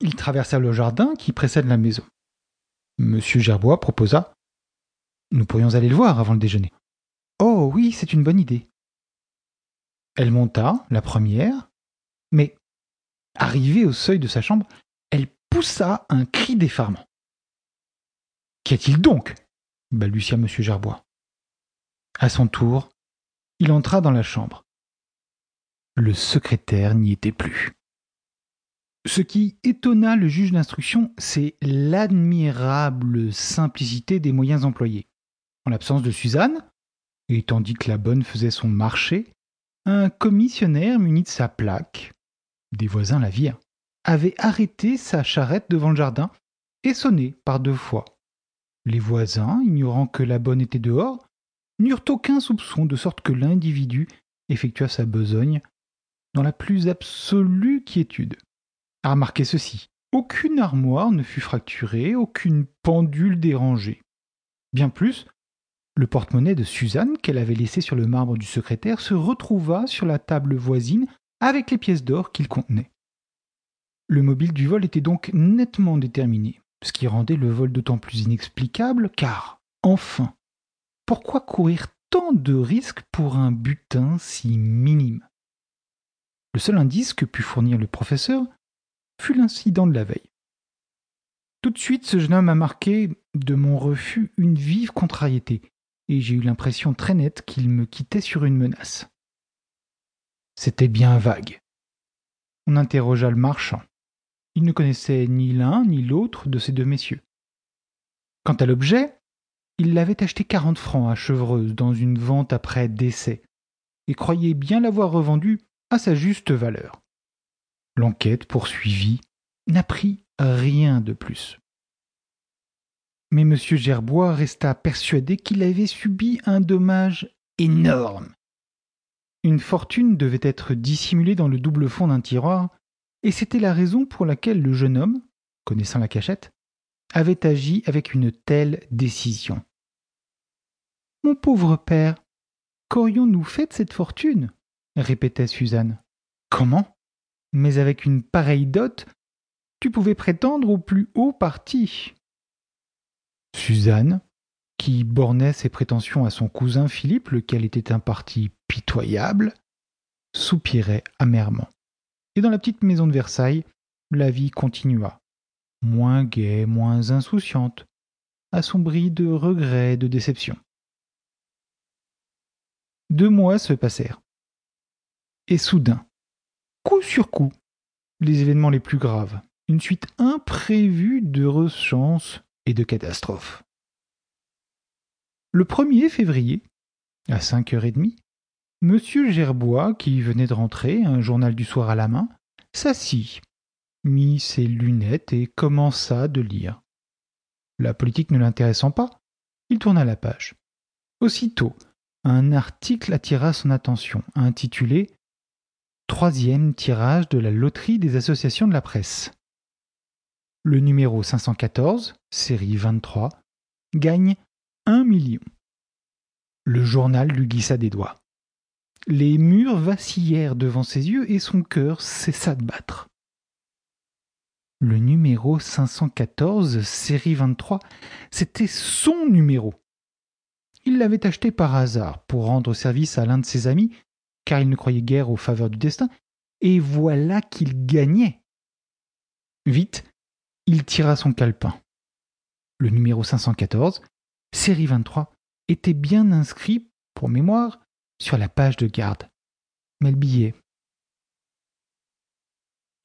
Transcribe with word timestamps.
Ils 0.00 0.14
traversèrent 0.14 0.60
le 0.60 0.72
jardin 0.72 1.14
qui 1.16 1.32
précède 1.32 1.66
la 1.66 1.76
maison. 1.76 2.04
Monsieur 2.98 3.40
Gerbois 3.40 3.80
proposa 3.80 4.32
Nous 5.30 5.46
pourrions 5.46 5.74
aller 5.74 5.88
le 5.88 5.96
voir 5.96 6.18
avant 6.18 6.34
le 6.34 6.38
déjeuner. 6.38 6.72
Oh 7.40 7.70
oui, 7.72 7.92
c'est 7.92 8.12
une 8.12 8.24
bonne 8.24 8.40
idée. 8.40 8.68
Elle 10.16 10.30
monta, 10.30 10.84
la 10.90 11.00
première, 11.00 11.68
mais, 12.32 12.56
arrivée 13.36 13.84
au 13.84 13.92
seuil 13.92 14.18
de 14.18 14.26
sa 14.26 14.42
chambre, 14.42 14.66
elle 15.10 15.28
poussa 15.50 16.06
un 16.08 16.24
cri 16.26 16.56
d'effarement. 16.56 17.06
Qu'y 18.64 18.74
a-t-il 18.74 19.00
donc? 19.00 19.34
balbutia 19.92 20.34
M. 20.34 20.46
Gerbois. 20.46 21.04
À 22.18 22.28
son 22.28 22.48
tour, 22.48 22.90
il 23.60 23.72
entra 23.72 24.00
dans 24.00 24.10
la 24.10 24.24
chambre. 24.24 24.64
Le 25.94 26.14
secrétaire 26.14 26.94
n'y 26.94 27.12
était 27.12 27.32
plus. 27.32 27.77
Ce 29.08 29.22
qui 29.22 29.56
étonna 29.64 30.16
le 30.16 30.28
juge 30.28 30.52
d'instruction, 30.52 31.14
c'est 31.16 31.56
l'admirable 31.62 33.32
simplicité 33.32 34.20
des 34.20 34.32
moyens 34.32 34.66
employés. 34.66 35.06
En 35.64 35.70
l'absence 35.70 36.02
de 36.02 36.10
Suzanne, 36.10 36.62
et 37.30 37.42
tandis 37.42 37.72
que 37.72 37.88
la 37.88 37.96
bonne 37.96 38.22
faisait 38.22 38.50
son 38.50 38.68
marché, 38.68 39.32
un 39.86 40.10
commissionnaire 40.10 40.98
muni 40.98 41.22
de 41.22 41.28
sa 41.28 41.48
plaque, 41.48 42.12
des 42.76 42.86
voisins 42.86 43.18
la 43.18 43.30
virent, 43.30 43.58
avait 44.04 44.34
arrêté 44.36 44.98
sa 44.98 45.22
charrette 45.22 45.70
devant 45.70 45.88
le 45.88 45.96
jardin 45.96 46.30
et 46.84 46.92
sonné 46.92 47.34
par 47.46 47.60
deux 47.60 47.74
fois. 47.74 48.04
Les 48.84 48.98
voisins, 48.98 49.62
ignorant 49.64 50.06
que 50.06 50.22
la 50.22 50.38
bonne 50.38 50.60
était 50.60 50.78
dehors, 50.78 51.26
n'eurent 51.78 52.04
aucun 52.10 52.40
soupçon, 52.40 52.84
de 52.84 52.94
sorte 52.94 53.22
que 53.22 53.32
l'individu 53.32 54.06
effectua 54.50 54.86
sa 54.86 55.06
besogne 55.06 55.62
dans 56.34 56.42
la 56.42 56.52
plus 56.52 56.88
absolue 56.88 57.82
quiétude. 57.82 58.36
À 59.02 59.12
remarquer 59.12 59.44
ceci, 59.44 59.88
aucune 60.12 60.58
armoire 60.58 61.10
ne 61.10 61.22
fut 61.22 61.40
fracturée, 61.40 62.14
aucune 62.14 62.66
pendule 62.82 63.38
dérangée. 63.38 64.02
Bien 64.72 64.88
plus, 64.88 65.26
le 65.96 66.06
porte-monnaie 66.06 66.54
de 66.54 66.64
Suzanne, 66.64 67.18
qu'elle 67.18 67.38
avait 67.38 67.54
laissé 67.54 67.80
sur 67.80 67.96
le 67.96 68.06
marbre 68.06 68.36
du 68.36 68.46
secrétaire, 68.46 69.00
se 69.00 69.14
retrouva 69.14 69.86
sur 69.86 70.06
la 70.06 70.18
table 70.18 70.54
voisine 70.56 71.06
avec 71.40 71.70
les 71.70 71.78
pièces 71.78 72.04
d'or 72.04 72.32
qu'il 72.32 72.48
contenait. 72.48 72.90
Le 74.08 74.22
mobile 74.22 74.52
du 74.52 74.66
vol 74.66 74.84
était 74.84 75.00
donc 75.00 75.30
nettement 75.34 75.98
déterminé, 75.98 76.60
ce 76.82 76.92
qui 76.92 77.06
rendait 77.06 77.36
le 77.36 77.50
vol 77.50 77.70
d'autant 77.70 77.98
plus 77.98 78.20
inexplicable, 78.20 79.10
car, 79.10 79.60
enfin, 79.82 80.34
pourquoi 81.04 81.40
courir 81.40 81.88
tant 82.10 82.32
de 82.32 82.54
risques 82.54 83.02
pour 83.12 83.36
un 83.36 83.52
butin 83.52 84.16
si 84.18 84.56
minime? 84.56 85.26
Le 86.54 86.60
seul 86.60 86.78
indice 86.78 87.12
que 87.12 87.24
put 87.24 87.42
fournir 87.42 87.76
le 87.76 87.86
professeur 87.86 88.46
fut 89.20 89.34
l'incident 89.34 89.86
de 89.86 89.94
la 89.94 90.04
veille. 90.04 90.30
Tout 91.62 91.70
de 91.70 91.78
suite, 91.78 92.06
ce 92.06 92.18
jeune 92.18 92.34
homme 92.34 92.48
a 92.48 92.54
marqué 92.54 93.10
de 93.34 93.54
mon 93.54 93.78
refus 93.78 94.32
une 94.36 94.54
vive 94.54 94.92
contrariété, 94.92 95.62
et 96.08 96.20
j'ai 96.20 96.36
eu 96.36 96.40
l'impression 96.40 96.94
très 96.94 97.14
nette 97.14 97.42
qu'il 97.44 97.68
me 97.68 97.84
quittait 97.84 98.20
sur 98.20 98.44
une 98.44 98.56
menace. 98.56 99.08
C'était 100.56 100.88
bien 100.88 101.18
vague. 101.18 101.60
On 102.66 102.76
interrogea 102.76 103.30
le 103.30 103.36
marchand. 103.36 103.82
Il 104.54 104.62
ne 104.64 104.72
connaissait 104.72 105.26
ni 105.26 105.52
l'un 105.52 105.84
ni 105.84 106.02
l'autre 106.02 106.48
de 106.48 106.58
ces 106.58 106.72
deux 106.72 106.84
messieurs. 106.84 107.20
Quant 108.44 108.54
à 108.54 108.66
l'objet, 108.66 109.18
il 109.78 109.94
l'avait 109.94 110.22
acheté 110.22 110.44
quarante 110.44 110.78
francs 110.78 111.10
à 111.10 111.14
Chevreuse 111.14 111.74
dans 111.74 111.94
une 111.94 112.18
vente 112.18 112.52
après 112.52 112.88
décès, 112.88 113.42
et 114.06 114.14
croyait 114.14 114.54
bien 114.54 114.80
l'avoir 114.80 115.10
revendu 115.10 115.60
à 115.90 115.98
sa 115.98 116.14
juste 116.14 116.50
valeur. 116.50 117.02
L'enquête 117.98 118.44
poursuivie 118.44 119.20
n'apprit 119.66 120.22
rien 120.38 121.00
de 121.00 121.12
plus. 121.12 121.58
Mais 123.32 123.42
M. 123.42 123.56
Gerbois 123.56 124.36
resta 124.36 124.72
persuadé 124.76 125.36
qu'il 125.36 125.64
avait 125.64 125.88
subi 125.88 126.40
un 126.46 126.60
dommage 126.60 127.34
énorme. 127.58 128.32
Une 129.42 129.58
fortune 129.58 130.16
devait 130.16 130.38
être 130.42 130.74
dissimulée 130.74 131.34
dans 131.34 131.48
le 131.48 131.58
double 131.58 131.88
fond 131.88 132.06
d'un 132.06 132.20
tiroir, 132.20 132.70
et 133.24 133.32
c'était 133.32 133.58
la 133.58 133.72
raison 133.74 134.06
pour 134.06 134.26
laquelle 134.26 134.62
le 134.62 134.74
jeune 134.74 134.96
homme, 134.96 135.20
connaissant 135.64 135.98
la 135.98 136.06
cachette, 136.06 136.52
avait 137.12 137.44
agi 137.44 137.82
avec 137.86 138.14
une 138.14 138.30
telle 138.30 138.86
décision. 138.92 139.60
Mon 141.24 141.34
pauvre 141.34 141.76
père, 141.76 142.14
qu'aurions-nous 142.90 143.42
fait 143.42 143.66
de 143.66 143.72
cette 143.72 143.92
fortune? 143.92 144.52
répétait 144.94 145.48
Suzanne. 145.48 146.00
Comment? 146.48 146.97
Mais 147.52 147.78
avec 147.78 148.04
une 148.04 148.22
pareille 148.22 148.66
dot, 148.66 149.06
tu 149.80 149.90
pouvais 149.90 150.14
prétendre 150.14 150.68
au 150.70 150.78
plus 150.78 151.08
haut 151.14 151.32
parti. 151.32 152.14
Suzanne, 153.56 154.20
qui 154.78 155.04
bornait 155.04 155.52
ses 155.52 155.68
prétentions 155.68 156.24
à 156.24 156.30
son 156.30 156.48
cousin 156.48 156.88
Philippe, 156.88 157.30
lequel 157.30 157.64
était 157.64 157.92
un 157.92 158.00
parti 158.00 158.50
pitoyable, 158.68 159.54
soupirait 160.34 161.04
amèrement. 161.18 161.68
Et 162.36 162.40
dans 162.40 162.50
la 162.50 162.58
petite 162.58 162.82
maison 162.82 163.06
de 163.06 163.12
Versailles, 163.12 163.64
la 164.10 164.30
vie 164.30 164.50
continua, 164.50 165.20
moins 165.82 166.24
gaie, 166.24 166.66
moins 166.66 167.10
insouciante, 167.10 167.86
assombrie 168.52 169.10
de 169.10 169.26
regrets 169.26 169.94
et 169.94 169.96
de 169.96 170.06
déceptions. 170.06 170.56
Deux 173.10 173.28
mois 173.28 173.58
se 173.58 173.72
passèrent. 173.72 174.20
Et 175.48 175.58
soudain, 175.58 176.06
coup 176.88 177.02
sur 177.02 177.30
coup, 177.30 177.52
les 178.20 178.40
événements 178.40 178.70
les 178.70 178.80
plus 178.80 178.96
graves, 178.96 179.42
une 179.68 179.78
suite 179.78 180.06
imprévue 180.16 181.20
d'heureuses 181.20 181.76
chances 181.76 182.40
et 182.64 182.72
de 182.72 182.82
catastrophes. 182.82 183.62
Le 185.52 185.64
1er 185.64 186.08
février, 186.08 186.62
à 187.28 187.40
cinq 187.40 187.74
heures 187.74 187.84
et 187.84 187.92
demie, 187.92 188.16
Monsieur 188.80 189.30
Gerbois, 189.30 189.92
qui 189.96 190.22
venait 190.22 190.46
de 190.46 190.54
rentrer, 190.54 191.04
un 191.04 191.20
journal 191.20 191.54
du 191.54 191.64
soir 191.64 191.90
à 191.90 191.94
la 191.94 192.08
main, 192.08 192.26
s'assit, 192.72 193.42
mit 194.02 194.40
ses 194.40 194.66
lunettes 194.66 195.34
et 195.34 195.46
commença 195.46 196.26
de 196.26 196.40
lire. 196.40 196.80
La 197.78 197.92
politique 197.92 198.30
ne 198.30 198.38
l'intéressant 198.38 198.92
pas, 198.92 199.10
il 199.68 199.78
tourna 199.78 200.06
la 200.06 200.16
page. 200.16 200.54
Aussitôt, 201.20 201.76
un 202.24 202.50
article 202.50 203.12
attira 203.12 203.52
son 203.52 203.68
attention, 203.68 204.22
intitulé 204.34 205.10
Troisième 206.18 206.74
tirage 206.74 207.28
de 207.28 207.38
la 207.38 207.52
loterie 207.52 208.00
des 208.00 208.16
associations 208.16 208.66
de 208.66 208.72
la 208.72 208.82
presse 208.82 209.30
le 210.64 210.80
numéro 210.80 211.22
514, 211.22 212.14
série 212.32 212.76
23, 212.76 213.28
gagne 213.94 214.34
un 214.84 215.04
million. 215.04 215.38
Le 216.64 216.84
journal 216.84 217.28
lui 217.28 217.46
glissa 217.46 217.76
des 217.76 217.88
doigts. 217.88 218.16
Les 219.06 219.38
murs 219.38 219.76
vacillèrent 219.76 220.56
devant 220.56 220.82
ses 220.82 221.08
yeux 221.08 221.30
et 221.30 221.38
son 221.38 221.62
cœur 221.62 222.00
cessa 222.00 222.56
de 222.56 222.64
battre. 222.64 223.06
Le 224.80 224.98
numéro 224.98 225.60
514, 225.60 226.82
série 226.82 227.36
23, 227.36 227.78
c'était 228.32 228.66
son 228.66 229.26
numéro. 229.26 229.72
Il 230.84 230.98
l'avait 230.98 231.24
acheté 231.24 231.52
par 231.52 231.76
hasard 231.76 232.24
pour 232.24 232.46
rendre 232.46 232.74
service 232.74 233.18
à 233.18 233.24
l'un 233.24 233.38
de 233.38 233.46
ses 233.46 233.68
amis, 233.68 233.92
car 234.48 234.60
il 234.60 234.70
ne 234.70 234.76
croyait 234.76 235.02
guère 235.02 235.28
aux 235.28 235.36
faveurs 235.36 235.68
du 235.68 235.76
destin, 235.76 236.08
et 236.62 236.80
voilà 236.80 237.42
qu'il 237.42 237.84
gagnait. 237.84 238.40
Vite, 239.66 240.04
il 240.64 240.84
tira 240.84 241.16
son 241.16 241.34
calepin. 241.34 241.78
Le 242.78 242.88
numéro 242.88 243.22
514, 243.22 244.00
série 244.54 244.86
23, 244.86 245.34
était 245.68 245.92
bien 245.92 246.32
inscrit, 246.32 246.88
pour 247.12 247.28
mémoire, 247.28 247.78
sur 248.22 248.38
la 248.38 248.48
page 248.48 248.78
de 248.78 248.86
garde. 248.86 249.28
Mais 250.00 250.12
le 250.12 250.16
billet. 250.16 250.54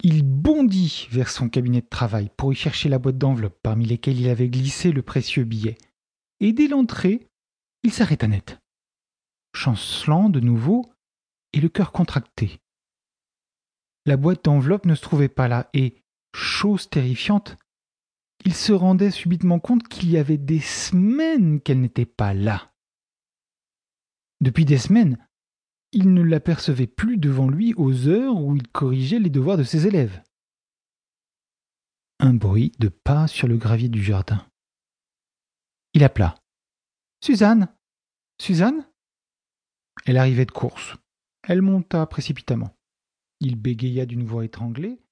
Il 0.02 0.24
bondit 0.24 1.10
vers 1.12 1.30
son 1.30 1.50
cabinet 1.50 1.82
de 1.82 1.90
travail 1.90 2.32
pour 2.38 2.54
y 2.54 2.56
chercher 2.56 2.88
la 2.88 3.00
boîte 3.00 3.18
d'enveloppes 3.18 3.60
parmi 3.62 3.86
lesquelles 3.86 4.22
il 4.22 4.30
avait 4.30 4.48
glissé 4.48 4.94
le 4.94 5.02
précieux 5.02 5.44
billet. 5.44 5.78
Et 6.40 6.54
dès 6.54 6.70
l'entrée, 6.70 7.28
il 7.84 7.92
s'arrêta 7.92 8.30
net, 8.30 8.60
chancelant 9.54 10.30
de 10.30 10.40
nouveau 10.40 10.93
et 11.54 11.62
le 11.62 11.70
cœur 11.70 11.92
contracté. 11.92 12.60
La 14.06 14.18
boîte 14.18 14.46
d'enveloppes 14.46 14.86
ne 14.86 14.96
se 14.96 15.02
trouvait 15.02 15.30
pas 15.30 15.48
là, 15.48 15.70
et, 15.74 16.04
chose 16.36 16.90
terrifiante, 16.90 17.58
il 18.46 18.54
se 18.54 18.74
rendait 18.74 19.12
subitement 19.12 19.60
compte 19.60 19.88
qu'il 19.88 20.10
y 20.12 20.18
avait 20.18 20.38
des 20.38 20.60
semaines 20.60 21.62
qu'elle 21.62 21.80
n'était 21.80 22.06
pas 22.06 22.34
là. 22.34 22.74
Depuis 24.42 24.66
des 24.66 24.78
semaines, 24.78 25.26
il 25.94 26.14
ne 26.14 26.22
l'apercevait 26.22 26.88
plus 26.88 27.18
devant 27.18 27.48
lui 27.48 27.74
aux 27.76 28.08
heures 28.08 28.36
où 28.36 28.56
il 28.56 28.68
corrigeait 28.68 29.20
les 29.20 29.30
devoirs 29.30 29.58
de 29.58 29.64
ses 29.64 29.88
élèves. 29.88 30.22
Un 32.20 32.34
bruit 32.34 32.74
de 32.80 32.90
pas 32.90 33.28
sur 33.28 33.48
le 33.48 33.58
gravier 33.58 33.90
du 33.90 34.04
jardin. 34.04 34.46
Il 35.94 36.04
appela. 36.04 36.36
Suzanne 37.24 37.74
Suzanne 38.42 38.86
Elle 40.06 40.18
arrivait 40.18 40.46
de 40.46 40.52
course. 40.52 40.96
Elle 41.46 41.62
monta 41.62 42.06
précipitamment. 42.06 42.74
Il 43.42 43.58
bégaya 43.58 44.06
d'une 44.06 44.24
voix 44.24 44.46
étranglée 44.46 45.03